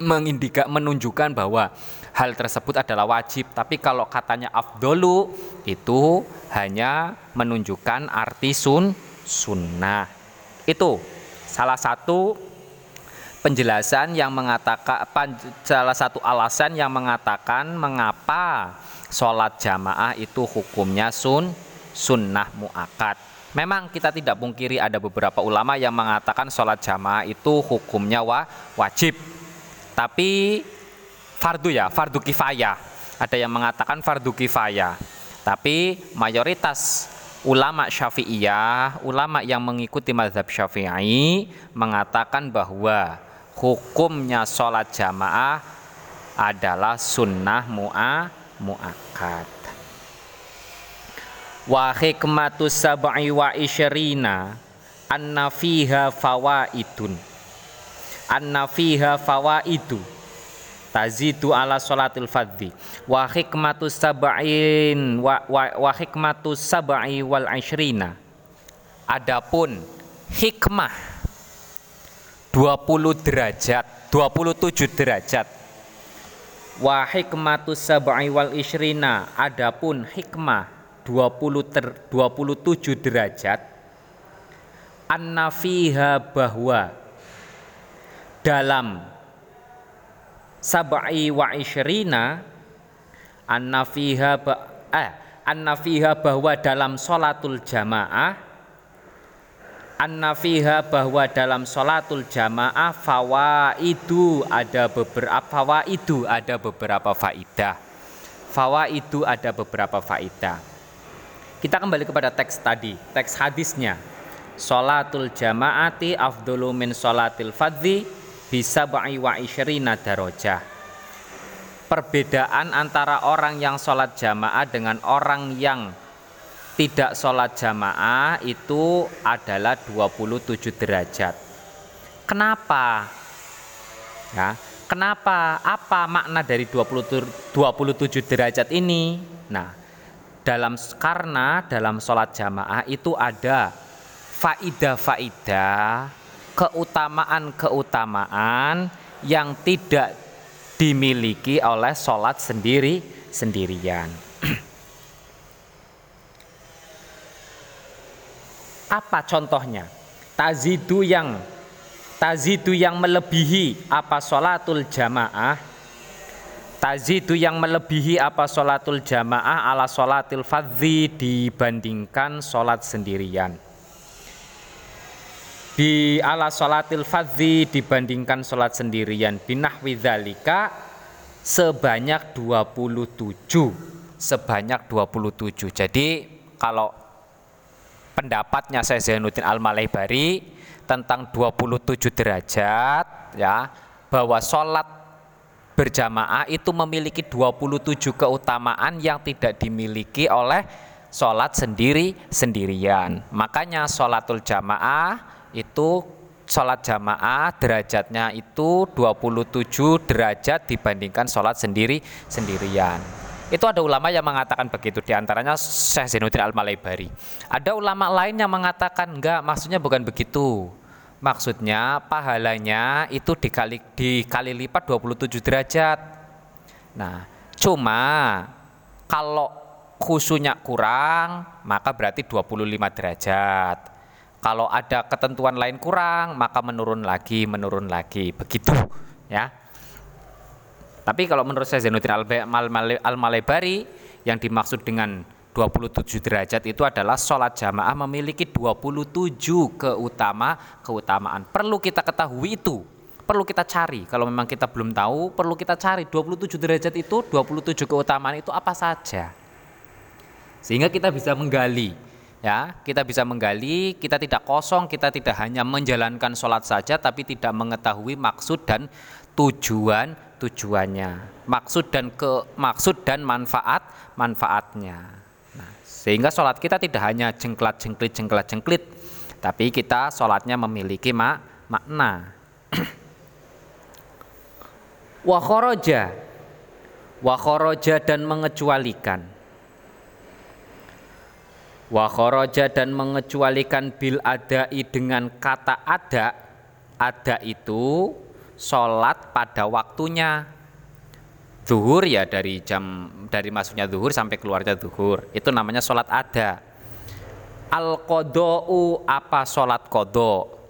mengindika 0.00 0.64
menunjukkan 0.66 1.36
bahwa 1.36 1.70
hal 2.16 2.32
tersebut 2.32 2.80
adalah 2.80 3.04
wajib. 3.04 3.52
Tapi 3.52 3.76
kalau 3.76 4.08
katanya 4.08 4.48
afdolu 4.48 5.28
itu 5.68 6.24
hanya 6.56 7.20
menunjukkan 7.36 8.08
arti 8.08 8.56
sun 8.56 8.96
sunnah. 9.22 10.08
Itu 10.64 11.02
salah 11.52 11.76
satu 11.76 12.32
penjelasan 13.44 14.16
yang 14.16 14.32
mengatakan 14.32 15.04
salah 15.60 15.92
satu 15.92 16.16
alasan 16.24 16.72
yang 16.72 16.88
mengatakan 16.88 17.76
mengapa 17.76 18.72
sholat 19.12 19.60
jamaah 19.60 20.16
itu 20.16 20.48
hukumnya 20.48 21.12
sun 21.12 21.52
sunnah 21.92 22.48
muakat. 22.56 23.20
Memang 23.52 23.92
kita 23.92 24.08
tidak 24.08 24.40
pungkiri 24.40 24.80
ada 24.80 24.96
beberapa 24.96 25.44
ulama 25.44 25.76
yang 25.76 25.92
mengatakan 25.92 26.48
sholat 26.48 26.80
jamaah 26.80 27.28
itu 27.28 27.60
hukumnya 27.60 28.24
wa, 28.24 28.48
wajib. 28.80 29.12
Tapi 29.92 30.64
fardu 31.36 31.68
ya, 31.68 31.92
fardu 31.92 32.16
kifayah. 32.24 32.80
Ada 33.20 33.36
yang 33.36 33.52
mengatakan 33.52 34.00
fardu 34.00 34.32
kifayah. 34.32 34.96
Tapi 35.44 36.00
mayoritas 36.16 37.12
ulama 37.42 37.90
syafi'iyah, 37.90 39.02
ulama 39.02 39.42
yang 39.42 39.62
mengikuti 39.62 40.14
mazhab 40.14 40.46
syafi'i 40.46 41.50
mengatakan 41.74 42.50
bahwa 42.50 43.18
hukumnya 43.58 44.46
sholat 44.46 44.90
jamaah 44.94 45.58
adalah 46.38 46.96
sunnah 46.96 47.66
mu'a 47.68 48.30
mu'akad 48.62 49.62
wa 51.66 51.94
hikmatu 51.94 52.66
sab'i 52.66 53.30
wa 53.30 53.54
isyarina 53.54 54.58
anna 55.06 55.46
fiha 55.52 56.10
fawaidun. 56.10 57.14
Anna 58.32 58.64
fiha 58.64 59.20
fawaidu 59.20 60.00
tazidu 60.92 61.56
ala 61.56 61.80
sholatil 61.80 62.28
fadhi 62.28 62.68
wa 63.08 63.24
hikmatu 63.26 63.88
sab'in 63.88 65.18
wa, 65.18 65.40
wa, 65.48 65.62
wa 65.88 65.90
hikmatu 65.96 66.52
sab'i 66.52 67.24
wal 67.24 67.48
isyrina 67.56 68.14
adapun 69.08 69.80
hikmah 70.30 70.92
20 72.52 73.24
derajat 73.24 74.02
27 74.12 74.92
derajat. 74.92 75.48
Wa 76.84 77.08
hikmatu 77.08 77.72
sab'i 77.72 78.28
wal 78.28 78.52
ishrina 78.52 79.32
adapun 79.40 80.04
hikmah 80.04 80.68
20 81.08 81.72
ter, 81.72 81.96
27 82.12 82.92
derajat. 83.00 83.60
Anna 85.08 85.48
fiha 85.48 86.20
bahwa 86.20 86.92
dalam 88.44 89.00
sab'i 90.62 91.34
wa 91.34 91.50
ishrina 91.58 92.38
anna 93.50 93.82
fiha 93.82 94.38
eh, 94.94 95.10
anna 95.42 95.74
fiha 95.74 96.14
bahwa 96.14 96.54
dalam 96.54 96.94
sholatul 96.94 97.58
jamaah 97.66 98.52
anna 100.02 100.34
fiha 100.34 100.82
bahwa 100.82 101.22
dalam 101.30 101.62
sholatul 101.62 102.26
jamaah 102.26 102.90
fawaidu 102.90 104.42
ada 104.50 104.90
beberapa 104.90 105.46
fawaidu 105.46 106.26
ada 106.26 106.58
beberapa 106.58 107.10
faidah. 107.14 107.78
Fawaidu 108.52 109.22
ada 109.22 109.54
beberapa 109.54 110.02
faidah. 110.02 110.58
Kita 111.62 111.78
kembali 111.78 112.02
kepada 112.02 112.34
teks 112.34 112.58
tadi 112.58 112.98
teks 113.14 113.38
hadisnya. 113.38 113.94
Sholatul 114.58 115.30
jamaati 115.30 116.18
afdulu 116.18 116.74
min 116.74 116.90
sholatil 116.92 117.54
fadhi 117.54 118.21
bisa 118.52 118.84
wa 118.84 119.40
isyrina 119.40 119.96
darajah 119.96 120.60
perbedaan 121.88 122.76
antara 122.76 123.24
orang 123.24 123.56
yang 123.56 123.80
sholat 123.80 124.12
jamaah 124.12 124.68
dengan 124.68 125.00
orang 125.08 125.56
yang 125.56 125.88
tidak 126.76 127.12
sholat 127.12 127.52
jamaah 127.52 128.40
itu 128.44 129.04
adalah 129.20 129.76
27 129.76 130.72
derajat. 130.72 131.36
Kenapa? 132.24 133.12
Ya, 134.32 134.56
kenapa? 134.88 135.60
Apa 135.60 136.08
makna 136.08 136.40
dari 136.40 136.64
20, 136.64 137.52
27 137.52 138.24
derajat 138.24 138.72
ini? 138.72 139.20
Nah, 139.52 139.76
dalam 140.40 140.80
karena 140.96 141.60
dalam 141.68 142.00
sholat 142.00 142.32
jamaah 142.32 142.88
itu 142.88 143.12
ada 143.12 143.68
faidah-faidah 144.40 146.21
keutamaan-keutamaan 146.52 148.92
yang 149.24 149.56
tidak 149.64 150.12
dimiliki 150.76 151.56
oleh 151.62 151.94
sholat 151.94 152.42
sendiri 152.42 152.98
sendirian. 153.30 154.10
Apa 158.98 159.22
contohnya? 159.24 159.86
Tazidu 160.32 161.04
yang 161.06 161.38
tazidu 162.22 162.70
yang 162.70 163.02
melebihi 163.02 163.90
apa 163.90 164.22
sholatul 164.22 164.86
jamaah 164.86 165.58
tazidu 166.78 167.34
yang 167.34 167.58
melebihi 167.58 168.14
apa 168.14 168.46
sholatul 168.46 169.02
jamaah 169.02 169.66
ala 169.66 169.90
sholatil 169.90 170.46
fadzi 170.46 171.10
dibandingkan 171.18 172.38
sholat 172.38 172.86
sendirian 172.86 173.58
di 175.72 176.20
ala 176.20 176.52
sholatil 176.52 177.04
fadzi 177.04 177.64
dibandingkan 177.64 178.44
sholat 178.44 178.76
sendirian. 178.76 179.40
Binah 179.40 179.80
widzalika 179.80 180.68
sebanyak 181.42 182.36
27 182.36 183.40
sebanyak 184.20 184.86
27 184.86 185.74
jadi 185.74 186.08
kalau 186.54 186.94
pendapatnya 188.14 188.86
saya 188.86 189.02
Zainuddin 189.02 189.42
Al-Malaybari 189.42 190.38
tentang 190.86 191.34
27 191.34 191.98
derajat 192.14 193.34
ya 193.34 193.66
bahwa 194.06 194.38
sholat 194.38 194.86
berjamaah 195.74 196.46
itu 196.46 196.70
memiliki 196.70 197.26
27 197.26 197.98
keutamaan 198.14 199.02
yang 199.02 199.18
tidak 199.26 199.58
dimiliki 199.58 200.30
oleh 200.30 200.62
sholat 201.10 201.58
sendiri 201.58 202.14
sendirian 202.30 203.26
makanya 203.34 203.90
sholatul 203.90 204.38
jamaah 204.38 205.31
itu 205.52 206.04
sholat 206.44 206.84
jamaah 206.84 207.54
derajatnya 207.56 208.34
itu 208.34 208.88
27 208.92 209.68
derajat 210.04 210.68
dibandingkan 210.68 211.24
sholat 211.30 211.56
sendiri 211.56 212.02
sendirian 212.28 213.00
itu 213.52 213.68
ada 213.68 213.84
ulama 213.84 214.08
yang 214.08 214.24
mengatakan 214.24 214.72
begitu, 214.72 215.04
di 215.04 215.12
antaranya 215.12 215.52
Syekh 215.60 216.08
Zainuddin 216.08 216.40
Al-Malaybari. 216.40 217.12
Ada 217.52 217.76
ulama 217.76 218.08
lain 218.08 218.40
yang 218.40 218.48
mengatakan 218.48 219.12
enggak, 219.12 219.44
maksudnya 219.44 219.76
bukan 219.76 220.08
begitu. 220.08 220.72
Maksudnya 221.20 222.00
pahalanya 222.08 223.12
itu 223.12 223.36
dikali 223.36 223.76
dikali 223.92 224.56
lipat 224.56 224.88
27 224.88 225.44
derajat. 225.44 226.00
Nah, 226.96 227.28
cuma 227.60 228.00
kalau 229.04 229.52
khusunya 230.00 230.56
kurang, 230.64 231.44
maka 231.68 231.92
berarti 231.92 232.24
25 232.24 232.88
derajat. 232.88 233.91
Kalau 234.42 234.66
ada 234.66 235.06
ketentuan 235.06 235.54
lain 235.54 235.78
kurang, 235.78 236.34
maka 236.34 236.58
menurun 236.66 237.06
lagi, 237.06 237.46
menurun 237.46 237.86
lagi. 237.86 238.34
Begitu, 238.34 238.74
ya. 239.30 239.46
Tapi 241.06 241.30
kalau 241.30 241.46
menurut 241.46 241.62
saya 241.62 241.86
Zainuddin 241.86 242.42
Al-Malebari 242.98 243.86
yang 244.26 244.42
dimaksud 244.42 244.82
dengan 244.82 245.22
27 245.54 246.18
derajat 246.18 246.62
itu 246.66 246.82
adalah 246.82 247.14
sholat 247.14 247.54
jamaah 247.54 247.94
memiliki 248.06 248.50
27 248.50 249.78
keutama 249.78 250.58
keutamaan. 250.82 251.46
Perlu 251.46 251.78
kita 251.78 252.02
ketahui 252.02 252.58
itu, 252.58 252.82
perlu 253.22 253.46
kita 253.46 253.62
cari. 253.62 254.08
Kalau 254.10 254.26
memang 254.26 254.50
kita 254.50 254.66
belum 254.66 254.90
tahu, 254.90 255.38
perlu 255.38 255.54
kita 255.54 255.78
cari 255.78 256.10
27 256.10 256.58
derajat 256.58 256.94
itu, 256.98 257.22
27 257.30 257.86
keutamaan 257.86 258.42
itu 258.42 258.50
apa 258.50 258.74
saja. 258.74 259.30
Sehingga 260.62 260.90
kita 260.90 261.10
bisa 261.10 261.34
menggali, 261.34 261.92
ya, 262.42 262.76
kita 262.82 263.06
bisa 263.06 263.22
menggali, 263.22 263.94
kita 263.96 264.18
tidak 264.18 264.42
kosong, 264.42 264.90
kita 264.90 265.14
tidak 265.14 265.38
hanya 265.38 265.62
menjalankan 265.62 266.34
sholat 266.34 266.66
saja, 266.66 266.98
tapi 266.98 267.22
tidak 267.22 267.54
mengetahui 267.54 268.18
maksud 268.18 268.66
dan 268.66 268.90
tujuan 269.38 270.12
tujuannya, 270.42 271.46
maksud 271.46 271.88
dan 271.94 272.10
ke 272.10 272.42
maksud 272.58 273.06
dan 273.06 273.22
manfaat 273.22 273.86
manfaatnya. 274.18 275.22
Nah, 275.54 275.70
sehingga 275.86 276.34
sholat 276.34 276.58
kita 276.58 276.82
tidak 276.82 277.00
hanya 277.06 277.30
jengklat 277.30 277.78
jengklit 277.78 278.12
jengklat 278.12 278.50
jengklit, 278.50 278.82
tapi 279.38 279.70
kita 279.70 280.10
sholatnya 280.10 280.58
memiliki 280.58 281.14
mak 281.14 281.70
makna. 281.70 282.34
Wakhoroja, 285.30 286.10
wakhoroja 287.22 288.02
dan 288.02 288.26
mengecualikan. 288.26 289.31
Wakhoroja 291.92 292.72
dan 292.72 292.96
mengecualikan 292.96 293.92
bil 293.92 294.16
adai 294.24 294.80
dengan 294.88 295.28
kata 295.36 295.84
ada, 295.84 296.32
ada 296.96 297.36
itu 297.44 298.16
sholat 298.56 299.36
pada 299.36 299.68
waktunya. 299.68 300.48
Zuhur 301.68 302.08
ya 302.08 302.24
dari 302.24 302.64
jam 302.64 303.06
dari 303.28 303.52
masuknya 303.52 303.86
zuhur 303.86 304.10
sampai 304.10 304.40
keluarnya 304.40 304.74
zuhur. 304.80 305.28
Itu 305.36 305.52
namanya 305.52 305.84
sholat 305.84 306.08
ada. 306.08 306.64
Al 307.68 308.00
kodou 308.08 309.04
apa 309.04 309.44
sholat 309.44 309.86
kodo 309.92 310.62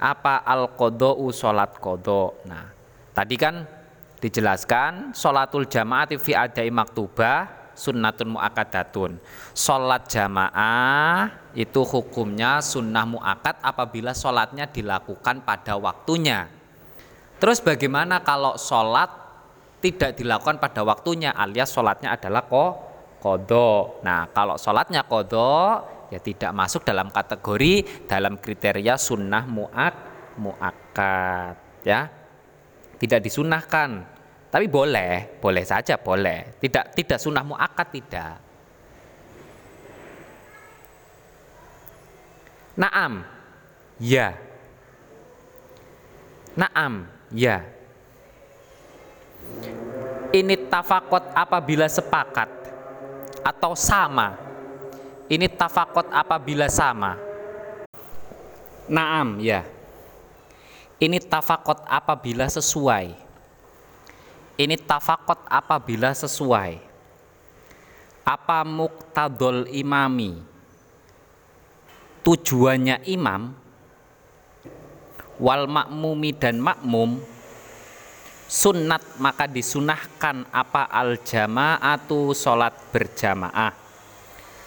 apa 0.00 0.40
al 0.48 0.72
kodou 0.72 1.28
sholat 1.28 1.76
kodo 1.76 2.40
nah 2.48 2.72
tadi 3.12 3.36
kan 3.36 3.68
dijelaskan 4.16 5.12
sholatul 5.12 5.68
jamaah 5.68 6.08
fi 6.16 6.32
adai 6.32 6.72
maktubah 6.72 7.59
sunnatun 7.80 8.36
muakadatun 8.36 9.16
sholat 9.56 10.04
jamaah 10.12 11.32
itu 11.56 11.80
hukumnya 11.80 12.60
sunnah 12.60 13.08
muakat 13.08 13.56
apabila 13.64 14.12
sholatnya 14.12 14.68
dilakukan 14.68 15.40
pada 15.42 15.80
waktunya. 15.80 16.52
Terus 17.40 17.64
bagaimana 17.64 18.20
kalau 18.20 18.60
sholat 18.60 19.08
tidak 19.80 20.20
dilakukan 20.20 20.60
pada 20.60 20.84
waktunya 20.84 21.32
alias 21.32 21.72
sholatnya 21.72 22.12
adalah 22.12 22.44
ko 22.44 22.76
kodo. 23.16 24.00
Nah 24.04 24.28
kalau 24.28 24.60
sholatnya 24.60 25.08
kodo 25.08 25.80
ya 26.12 26.20
tidak 26.20 26.52
masuk 26.52 26.84
dalam 26.84 27.08
kategori 27.08 28.04
dalam 28.04 28.36
kriteria 28.36 29.00
sunnah 29.00 29.48
muak 29.48 29.94
muakat 30.36 31.56
ya. 31.88 32.12
Tidak 33.00 33.20
disunahkan 33.24 34.19
tapi 34.50 34.66
boleh 34.66 35.38
boleh 35.38 35.64
saja 35.64 35.96
boleh 35.96 36.58
tidak 36.58 36.92
tidak 36.98 37.18
sunnah 37.22 37.46
muakat 37.46 37.88
tidak 37.90 38.34
Naam 42.80 43.20
ya 44.00 44.32
Naam 46.56 47.20
Ya. 47.30 47.62
Ini 50.30 50.54
tafakot 50.70 51.30
apabila 51.34 51.86
sepakat 51.86 52.50
atau 53.42 53.74
sama. 53.78 54.34
Ini 55.30 55.46
tafakot 55.46 56.10
apabila 56.10 56.66
sama. 56.66 57.14
Naam, 58.90 59.38
ya. 59.38 59.62
Ini 60.98 61.22
tafakot 61.22 61.86
apabila 61.86 62.50
sesuai. 62.50 63.29
Ini 64.60 64.76
tafakot 64.76 65.48
apabila 65.48 66.12
sesuai. 66.12 66.76
Apa 68.28 68.60
muktadol 68.60 69.64
imami? 69.72 70.36
Tujuannya 72.20 73.00
imam 73.08 73.56
wal 75.40 75.64
makmumi 75.64 76.36
dan 76.36 76.60
makmum 76.60 77.16
sunat 78.44 79.16
maka 79.16 79.48
disunahkan 79.48 80.44
apa 80.52 80.84
al 80.92 81.16
jamaatu 81.24 82.36
sholat 82.36 82.76
berjamaah 82.92 83.72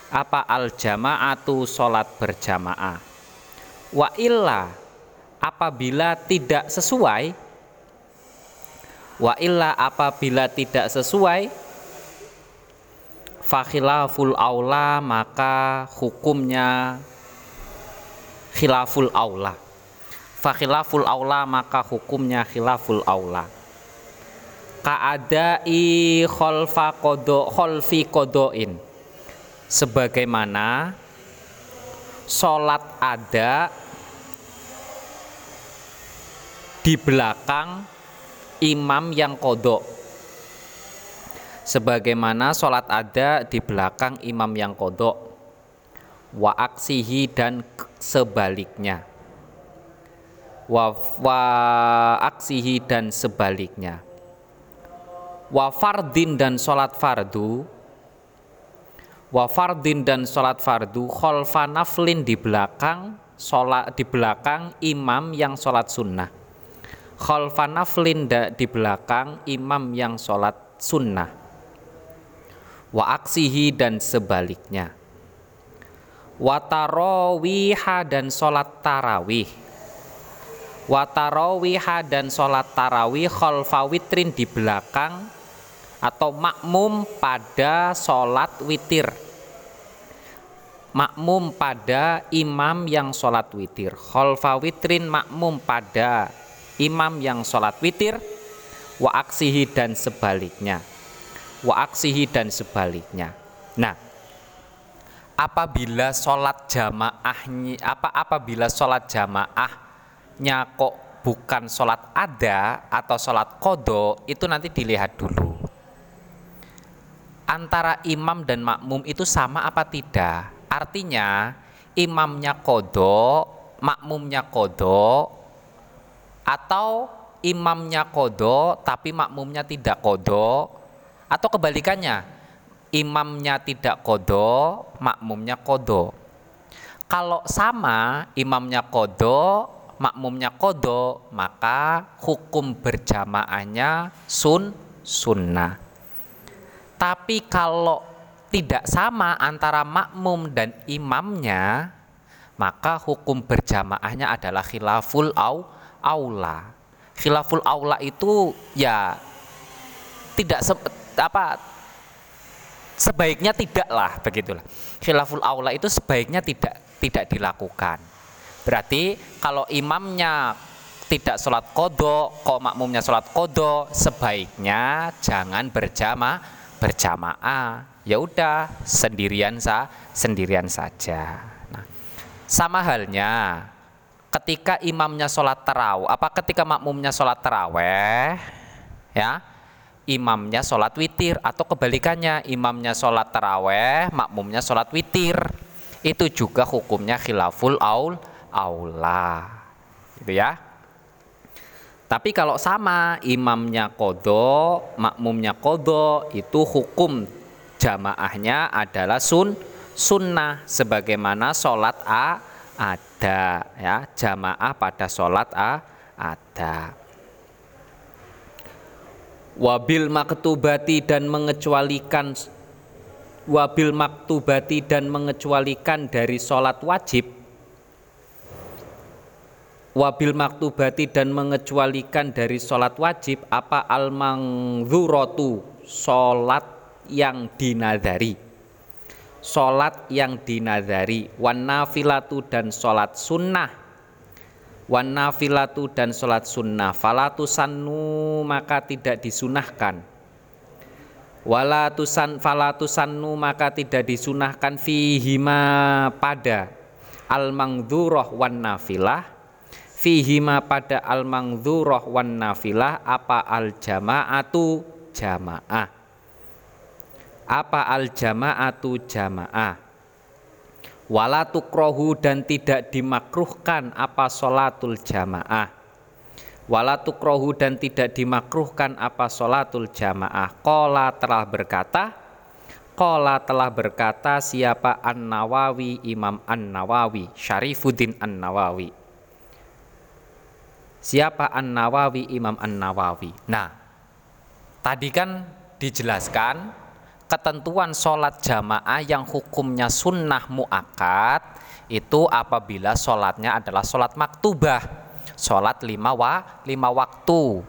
apa 0.09 0.39
al 0.49 0.73
jamaatu 0.73 1.69
sholat 1.69 2.09
berjamaah 2.17 2.97
wa 3.93 4.09
illa 4.17 4.73
apabila 5.37 6.17
tidak 6.25 6.73
sesuai 6.73 7.42
wa 9.21 9.33
illa 9.37 9.77
apabila 9.77 10.49
tidak 10.49 10.89
sesuai 10.89 11.63
fakhilaful 13.43 14.33
aula 14.33 14.97
maka 15.03 15.85
hukumnya 15.99 16.97
khilaful 18.55 19.11
aula. 19.13 19.53
Fakhilaful 20.39 21.05
aula 21.05 21.45
maka 21.45 21.85
hukumnya 21.85 22.47
khilaful 22.47 23.03
aula. 23.05 23.45
Kaadai 24.83 26.27
kholfa 26.27 26.91
kodo 26.99 27.47
kholfi 27.47 28.03
kodoin. 28.07 28.75
Sebagaimana 29.69 30.91
sholat 32.27 32.83
ada 32.99 33.71
di 36.83 36.99
belakang 36.99 37.92
imam 38.59 39.15
yang 39.15 39.39
kodok. 39.39 39.81
Sebagaimana 41.63 42.51
sholat 42.51 42.85
ada 42.91 43.47
di 43.47 43.63
belakang 43.63 44.19
imam 44.19 44.51
yang 44.53 44.75
kodok. 44.75 45.15
Wa 46.35 46.51
aksihi 46.53 47.29
dan 47.31 47.63
sebaliknya. 47.97 49.05
Wa, 50.67 50.91
wa 51.21 51.41
aksihi 52.19 52.83
dan 52.83 53.13
sebaliknya. 53.13 54.03
Wa 55.53 55.71
fardin 55.71 56.35
dan 56.35 56.59
sholat 56.59 56.97
fardu. 56.97 57.63
Wa 59.31 59.45
fardin 59.47 60.03
dan 60.03 60.27
sholat 60.27 60.59
fardu 60.59 61.09
kholfa 61.09 61.65
naflin 61.65 62.21
di 62.21 62.37
belakang 62.37 63.17
sholat 63.33 63.97
di 63.97 64.05
belakang 64.05 64.77
imam 64.77 65.33
yang 65.33 65.57
sholat 65.57 65.89
sunnah 65.89 66.42
kholfa 67.23 67.71
naflin 67.71 68.27
di 68.27 68.67
belakang 68.67 69.47
imam 69.47 69.95
yang 69.95 70.19
sholat 70.19 70.75
sunnah. 70.75 71.31
Wa 72.91 73.15
aksihi 73.15 73.71
dan 73.71 74.03
sebaliknya. 74.03 74.91
Watarowiha 76.35 78.03
dan 78.03 78.27
sholat 78.27 78.83
tarawih. 78.83 79.47
Watarowiha 80.91 82.03
dan 82.03 82.27
sholat 82.27 82.75
tarawih 82.75 83.31
kholfa 83.31 83.87
witrin 83.87 84.35
di 84.35 84.43
belakang 84.43 85.23
atau 86.03 86.35
makmum 86.35 87.07
pada 87.23 87.95
sholat 87.95 88.59
witir. 88.67 89.07
Makmum 90.91 91.55
pada 91.55 92.27
imam 92.29 92.85
yang 92.85 93.15
sholat 93.15 93.47
witir. 93.55 93.95
Kholfa 93.95 94.59
witrin 94.59 95.07
makmum 95.09 95.57
pada 95.63 96.42
imam 96.83 97.23
yang 97.23 97.47
sholat 97.47 97.79
witir 97.79 98.19
wa 98.99 99.11
aksihi 99.15 99.71
dan 99.71 99.95
sebaliknya. 99.95 100.83
Wa 101.63 101.87
aksihi 101.87 102.27
dan 102.27 102.51
sebaliknya. 102.51 103.31
Nah 103.79 103.95
apabila 105.39 106.11
sholat 106.11 106.67
jamaahnya 106.69 107.79
apa 107.81 108.09
apabila 108.11 108.67
sholat 108.67 109.07
jamaahnya 109.07 110.57
kok 110.75 110.93
bukan 111.23 111.71
sholat 111.71 112.11
ada 112.11 112.83
atau 112.91 113.15
sholat 113.15 113.57
kodo 113.63 114.27
itu 114.27 114.43
nanti 114.45 114.67
dilihat 114.67 115.15
dulu. 115.15 115.55
Antara 117.47 117.99
imam 118.07 118.43
dan 118.43 118.63
makmum 118.63 119.03
itu 119.07 119.23
sama 119.23 119.63
apa 119.63 119.87
tidak? 119.87 120.51
Artinya 120.67 121.53
imamnya 121.95 122.59
kodo 122.59 123.47
makmumnya 123.83 124.47
kodo 124.47 125.42
atau 126.43 127.07
imamnya 127.43 128.07
kodo 128.11 128.79
tapi 128.83 129.11
makmumnya 129.15 129.63
tidak 129.67 129.99
kodo 129.99 130.71
atau 131.27 131.47
kebalikannya 131.49 132.43
imamnya 132.93 133.57
tidak 133.59 134.05
kodo, 134.05 134.85
makmumnya 135.01 135.57
kodo. 135.57 136.13
Kalau 137.09 137.41
sama 137.49 138.29
imamnya 138.37 138.85
kodo, 138.85 139.67
makmumnya 139.97 140.53
kodo, 140.53 141.27
maka 141.33 142.13
hukum 142.21 142.77
berjamaahnya 142.77 144.13
sun 144.29 144.71
sunnah. 145.01 145.81
Tapi 146.95 147.43
kalau 147.49 148.05
tidak 148.53 148.85
sama 148.85 149.35
antara 149.41 149.81
makmum 149.81 150.53
dan 150.53 150.77
imamnya, 150.85 151.91
maka 152.55 153.01
hukum 153.01 153.41
berjamaahnya 153.41 154.29
adalah 154.29 154.61
khilaful 154.61 155.33
au 155.33 155.65
aula. 156.03 156.75
Khilaful 157.15 157.63
aula 157.63 157.97
itu 158.03 158.51
ya 158.75 159.15
tidak 160.35 160.59
apa 161.15 161.61
sebaiknya 162.99 163.55
tidaklah 163.55 164.19
begitulah. 164.19 164.65
Khilaful 164.99 165.41
aula 165.41 165.71
itu 165.71 165.87
sebaiknya 165.87 166.43
tidak 166.43 166.99
tidak 166.99 167.31
dilakukan. 167.31 167.97
Berarti 168.63 169.15
kalau 169.39 169.63
imamnya 169.71 170.55
tidak 171.07 171.37
sholat 171.37 171.75
kodo 171.75 172.31
kok 172.41 172.59
makmumnya 172.63 173.03
sholat 173.03 173.29
kodo 173.35 173.91
sebaiknya 173.91 175.13
jangan 175.19 175.69
berjamaah 175.69 176.39
berjamaah. 176.79 177.93
Ya 178.03 178.19
udah 178.19 178.67
sendirian 178.83 179.63
sa 179.63 179.87
sendirian 180.11 180.67
saja. 180.67 181.39
Nah, 181.71 181.87
sama 182.43 182.83
halnya 182.83 183.63
ketika 184.33 184.81
imamnya 184.81 185.29
sholat 185.29 185.61
terawih 185.61 186.09
apa 186.09 186.27
ketika 186.41 186.65
makmumnya 186.65 187.13
sholat 187.13 187.37
teraweh 187.37 188.41
ya 189.13 189.53
imamnya 190.09 190.61
sholat 190.63 190.91
witir 190.99 191.39
atau 191.39 191.63
kebalikannya 191.63 192.43
imamnya 192.47 192.91
sholat 192.91 193.31
taraweh 193.31 194.11
makmumnya 194.11 194.59
sholat 194.59 194.91
witir. 194.91 195.37
Itu 196.03 196.27
juga 196.27 196.67
hukumnya 196.67 197.15
khilaful 197.15 197.79
aul 197.79 198.19
aula. 198.51 199.47
Gitu 200.19 200.35
ya. 200.35 200.59
Tapi 202.11 202.35
kalau 202.35 202.59
sama 202.59 203.17
imamnya 203.23 203.89
kodo 203.95 204.83
makmumnya 204.99 205.55
kodo 205.55 206.27
itu 206.35 206.61
hukum 206.67 207.23
jamaahnya 207.79 208.69
adalah 208.69 209.17
sun 209.23 209.55
sunnah 209.95 210.61
sebagaimana 210.67 211.55
sholat 211.55 211.95
a 212.03 212.43
ada 213.23 213.71
ya 213.79 213.95
jamaah 214.19 214.75
pada 214.75 215.07
sholat 215.07 215.47
a 215.55 215.79
ada. 216.19 216.91
Wabil 219.55 220.11
maktubati 220.11 220.99
dan 220.99 221.31
mengecualikan 221.31 222.35
wabil 223.47 223.95
maktubati 223.95 224.83
dan 224.83 225.07
mengecualikan 225.07 226.11
dari 226.11 226.35
sholat 226.35 226.83
wajib. 226.83 227.31
Wabil 229.95 230.35
maktubati 230.35 231.07
dan 231.07 231.31
mengecualikan 231.31 232.35
dari 232.35 232.59
sholat 232.59 232.99
wajib 232.99 233.47
apa 233.47 233.87
al 233.87 234.11
mangzurotu 234.11 235.63
sholat 235.87 236.65
yang 237.07 237.47
dinadari 237.55 238.42
sholat 239.43 240.07
yang 240.07 240.39
dinadari 240.47 241.27
wan 241.35 241.67
nafilatu 241.67 242.47
dan 242.47 242.71
sholat 242.71 243.19
sunnah. 243.19 243.83
Wan 244.87 245.11
nafilatu 245.11 245.91
dan 245.91 246.15
sholat 246.15 246.47
sunnah 246.47 246.95
falatu 246.95 247.43
sannu 247.43 248.43
maka 248.47 248.83
tidak 248.83 249.19
disunahkan. 249.19 249.99
Wala 251.43 251.91
tusan 251.91 252.39
falatu 252.39 252.87
sannu 252.87 253.35
maka 253.35 253.67
tidak 253.75 254.07
disunahkan 254.07 254.79
fihima 254.79 256.07
pada 256.23 256.71
al 257.27 257.51
mangdurah 257.51 258.31
wan 258.31 258.63
nafilah 258.63 259.27
fihima 259.91 260.63
pada 260.63 261.03
al 261.03 261.27
mangdurah 261.27 262.07
wan 262.07 262.39
nafilah 262.39 263.03
apa 263.03 263.43
al 263.43 263.75
jamaatu 263.75 264.87
jamaah 265.11 266.02
apa 267.47 267.87
al 267.87 268.11
jamaatu 268.11 269.03
jamaah 269.05 269.83
wala 271.11 271.45
tukrohu 271.45 272.15
dan 272.15 272.41
tidak 272.41 272.89
dimakruhkan 272.89 273.91
apa 273.93 274.25
sholatul 274.31 274.95
jamaah. 274.97 275.69
Wala 276.63 276.95
tukrohu 276.95 277.51
dan 277.51 277.75
tidak 277.75 278.15
dimakruhkan 278.15 278.95
apa 278.95 279.27
sholatul 279.27 279.91
jamaah. 279.91 280.47
Kola 280.63 281.11
telah 281.11 281.43
berkata 281.43 282.23
kola 282.93 283.41
telah 283.41 283.73
berkata 283.73 284.37
siapa 284.37 285.01
An 285.01 285.27
Nawawi 285.27 286.01
Imam 286.05 286.39
An 286.45 286.69
Nawawi 286.69 287.25
Syarifuddin 287.33 288.21
An 288.21 288.37
Nawawi 288.37 288.93
siapa 291.01 291.49
An 291.49 291.73
Nawawi 291.73 292.29
Imam 292.29 292.53
An 292.61 292.77
Nawawi 292.77 293.33
nah 293.49 293.73
tadi 294.85 295.09
kan 295.09 295.41
dijelaskan 295.81 296.82
ketentuan 297.33 297.97
sholat 297.97 298.37
jamaah 298.45 299.01
yang 299.01 299.25
hukumnya 299.25 299.89
sunnah 299.89 300.45
muakat 300.53 301.57
itu 301.89 302.29
apabila 302.29 302.93
sholatnya 302.93 303.57
adalah 303.57 303.81
sholat 303.81 304.13
maktubah 304.13 305.09
sholat 305.33 305.81
lima, 305.81 306.13
wa, 306.13 306.61
lima 306.61 306.93
waktu 306.93 307.65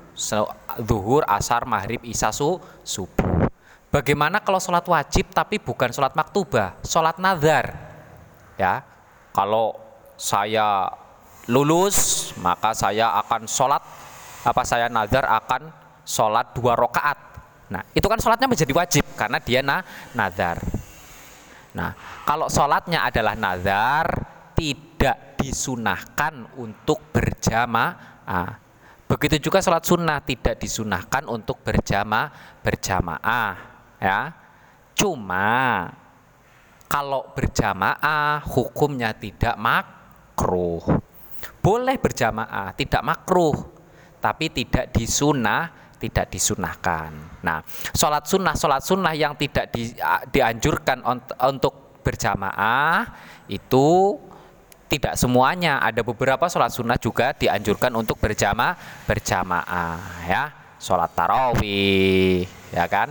zuhur, 0.84 1.24
asar, 1.24 1.64
maghrib, 1.64 2.04
isya, 2.04 2.30
su, 2.30 2.60
subuh. 2.84 3.48
Bagaimana 3.88 4.44
kalau 4.44 4.60
sholat 4.60 4.84
wajib 4.84 5.32
tapi 5.32 5.56
bukan 5.62 5.90
sholat 5.94 6.12
maktubah? 6.18 6.78
Sholat 6.84 7.16
nazar 7.16 7.72
ya. 8.60 8.82
Kalau 9.34 9.74
saya 10.14 10.92
lulus 11.50 12.30
maka 12.38 12.76
saya 12.76 13.16
akan 13.22 13.46
sholat 13.48 13.82
apa 14.44 14.62
saya 14.62 14.86
nazar 14.92 15.26
akan 15.26 15.72
sholat 16.06 16.54
dua 16.54 16.78
rakaat 16.78 17.33
Nah, 17.72 17.82
itu 17.96 18.04
kan 18.04 18.20
sholatnya 18.20 18.48
menjadi 18.48 18.72
wajib 18.76 19.04
karena 19.16 19.38
dia 19.40 19.60
na 19.64 19.80
nazar. 20.12 20.60
Nah, 21.74 21.90
kalau 22.28 22.46
sholatnya 22.46 23.08
adalah 23.08 23.34
nazar, 23.34 24.06
tidak 24.54 25.36
disunahkan 25.40 26.56
untuk 26.60 27.10
berjamaah. 27.10 28.62
Begitu 29.04 29.50
juga 29.50 29.60
sholat 29.60 29.84
sunnah 29.84 30.24
tidak 30.24 30.56
disunahkan 30.56 31.28
untuk 31.28 31.60
berjamaah 31.60 32.60
berjamaah. 32.64 33.52
ya. 34.00 34.32
Cuma 34.94 35.90
kalau 36.88 37.34
berjamaah 37.34 38.40
hukumnya 38.46 39.12
tidak 39.12 39.58
makruh. 39.58 41.02
Boleh 41.60 41.96
berjamaah, 42.00 42.72
tidak 42.76 43.02
makruh, 43.04 43.56
tapi 44.22 44.48
tidak 44.48 44.88
disunah, 44.94 45.83
tidak 46.04 46.28
disunahkan. 46.28 47.40
Nah, 47.40 47.64
sholat 47.96 48.28
sunnah, 48.28 48.52
sholat 48.52 48.84
sunnah 48.84 49.16
yang 49.16 49.32
tidak 49.40 49.72
di, 49.72 49.88
dianjurkan 50.28 51.00
untuk 51.48 52.04
berjamaah 52.04 53.08
itu 53.48 54.20
tidak 54.92 55.16
semuanya. 55.16 55.80
Ada 55.80 56.04
beberapa 56.04 56.44
sholat 56.44 56.68
sunnah 56.68 57.00
juga 57.00 57.32
dianjurkan 57.32 57.96
untuk 57.96 58.20
berjamaah, 58.20 58.76
berjamaah, 59.08 60.28
ya. 60.28 60.44
Sholat 60.76 61.16
tarawih, 61.16 62.44
ya 62.68 62.84
kan, 62.84 63.08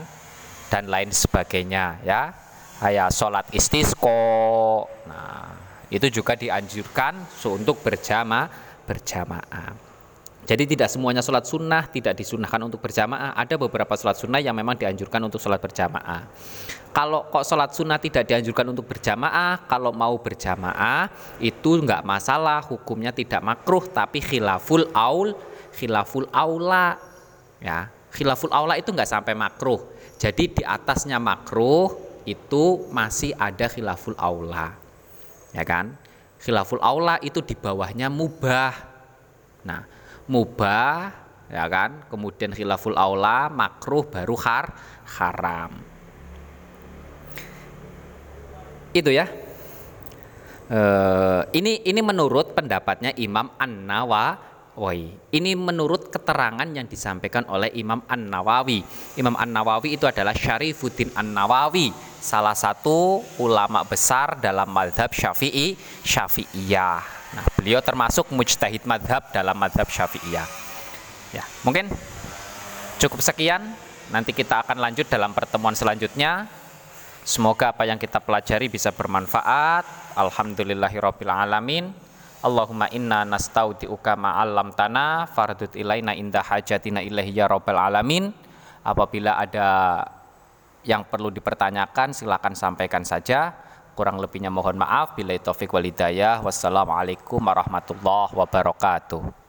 dan 0.70 0.86
lain 0.86 1.10
sebagainya, 1.10 1.98
ya. 2.06 2.30
Kayak 2.78 3.10
sholat 3.10 3.50
istisqo. 3.50 4.86
Nah, 5.10 5.50
itu 5.90 6.14
juga 6.14 6.38
dianjurkan 6.38 7.18
untuk 7.50 7.82
berjamaah, 7.82 8.46
berjamaah. 8.86 9.93
Jadi 10.44 10.76
tidak 10.76 10.92
semuanya 10.92 11.24
sholat 11.24 11.48
sunnah 11.48 11.88
tidak 11.88 12.20
disunahkan 12.20 12.60
untuk 12.68 12.84
berjamaah. 12.84 13.32
Ada 13.32 13.56
beberapa 13.56 13.96
sholat 13.96 14.20
sunnah 14.20 14.44
yang 14.44 14.52
memang 14.52 14.76
dianjurkan 14.76 15.24
untuk 15.24 15.40
sholat 15.40 15.64
berjamaah. 15.64 16.28
Kalau 16.94 17.26
kok 17.32 17.48
sholat 17.48 17.72
sunnah 17.72 17.98
tidak 17.98 18.28
dianjurkan 18.28 18.70
untuk 18.70 18.86
berjamaah, 18.86 19.66
kalau 19.66 19.90
mau 19.96 20.14
berjamaah 20.20 21.10
itu 21.42 21.80
nggak 21.82 22.04
masalah, 22.06 22.62
hukumnya 22.62 23.10
tidak 23.10 23.42
makruh, 23.42 23.82
tapi 23.88 24.22
khilaful 24.22 24.86
aul, 24.94 25.34
khilaful 25.74 26.30
aula, 26.30 27.02
ya 27.58 27.90
khilaful 28.14 28.54
aula 28.54 28.78
itu 28.78 28.94
nggak 28.94 29.10
sampai 29.10 29.34
makruh. 29.34 29.82
Jadi 30.22 30.62
di 30.62 30.64
atasnya 30.64 31.18
makruh 31.18 31.90
itu 32.30 32.86
masih 32.94 33.34
ada 33.36 33.66
khilaful 33.66 34.16
aula, 34.16 34.78
ya 35.50 35.66
kan? 35.66 35.98
Khilaful 36.40 36.84
aula 36.84 37.18
itu 37.26 37.42
di 37.42 37.58
bawahnya 37.58 38.08
mubah. 38.12 38.76
Nah, 39.66 39.88
mubah 40.28 41.12
ya 41.52 41.66
kan? 41.70 42.08
Kemudian 42.10 42.52
khilaful 42.56 42.98
aula 42.98 43.48
makruh 43.52 44.08
baru 44.08 44.36
har 44.40 44.66
haram. 45.20 45.72
Itu 48.94 49.10
ya. 49.10 49.26
E, 50.70 50.80
ini 51.58 51.84
ini 51.86 52.02
menurut 52.02 52.56
pendapatnya 52.56 53.12
Imam 53.20 53.52
An 53.60 53.84
Nawawi 53.84 55.14
ini 55.36 55.54
menurut 55.54 56.10
keterangan 56.10 56.66
yang 56.66 56.90
disampaikan 56.90 57.46
oleh 57.46 57.70
Imam 57.78 58.02
An 58.10 58.32
Nawawi 58.32 58.82
Imam 59.20 59.38
An 59.38 59.54
Nawawi 59.54 59.94
itu 59.94 60.10
adalah 60.10 60.34
Syarifuddin 60.34 61.14
An 61.14 61.36
Nawawi 61.36 61.94
salah 62.18 62.58
satu 62.58 63.22
ulama 63.38 63.86
besar 63.86 64.42
dalam 64.42 64.72
madhab 64.72 65.14
Syafi'i 65.14 65.78
Syafi'iyah 66.02 67.23
Nah, 67.34 67.46
beliau 67.58 67.82
termasuk 67.82 68.30
mujtahid 68.30 68.86
madhab 68.86 69.34
dalam 69.34 69.58
madhab 69.58 69.90
syafi'iyah. 69.90 70.46
Ya, 71.34 71.44
mungkin 71.66 71.90
cukup 73.02 73.26
sekian. 73.26 73.74
Nanti 74.14 74.36
kita 74.36 74.62
akan 74.62 74.78
lanjut 74.78 75.10
dalam 75.10 75.34
pertemuan 75.34 75.74
selanjutnya. 75.74 76.46
Semoga 77.24 77.74
apa 77.74 77.90
yang 77.90 77.98
kita 77.98 78.22
pelajari 78.22 78.70
bisa 78.70 78.94
bermanfaat. 78.94 80.14
Alhamdulillahirabbil 80.14 81.32
alamin. 81.34 81.90
Allahumma 82.44 82.92
inna 82.92 83.24
nastaudiuka 83.24 84.20
ma'allam 84.20 84.76
tanah 84.76 85.32
fardut 85.32 85.72
ilaina 85.80 86.12
indah 86.12 86.44
hajatina 86.44 87.00
ilaihi 87.00 87.34
ya 87.34 87.48
rabbal 87.48 87.80
alamin. 87.80 88.30
Apabila 88.84 89.40
ada 89.40 90.04
yang 90.84 91.08
perlu 91.08 91.32
dipertanyakan 91.32 92.12
silakan 92.12 92.54
sampaikan 92.54 93.08
saja. 93.08 93.56
Kurang 93.94 94.18
lebihnya 94.18 94.50
mohon 94.50 94.78
maaf. 94.82 95.14
Bila 95.14 95.38
taufik 95.38 95.70
walidayah. 95.70 96.42
Wassalamualaikum 96.42 97.38
warahmatullahi 97.38 98.34
wabarakatuh. 98.34 99.43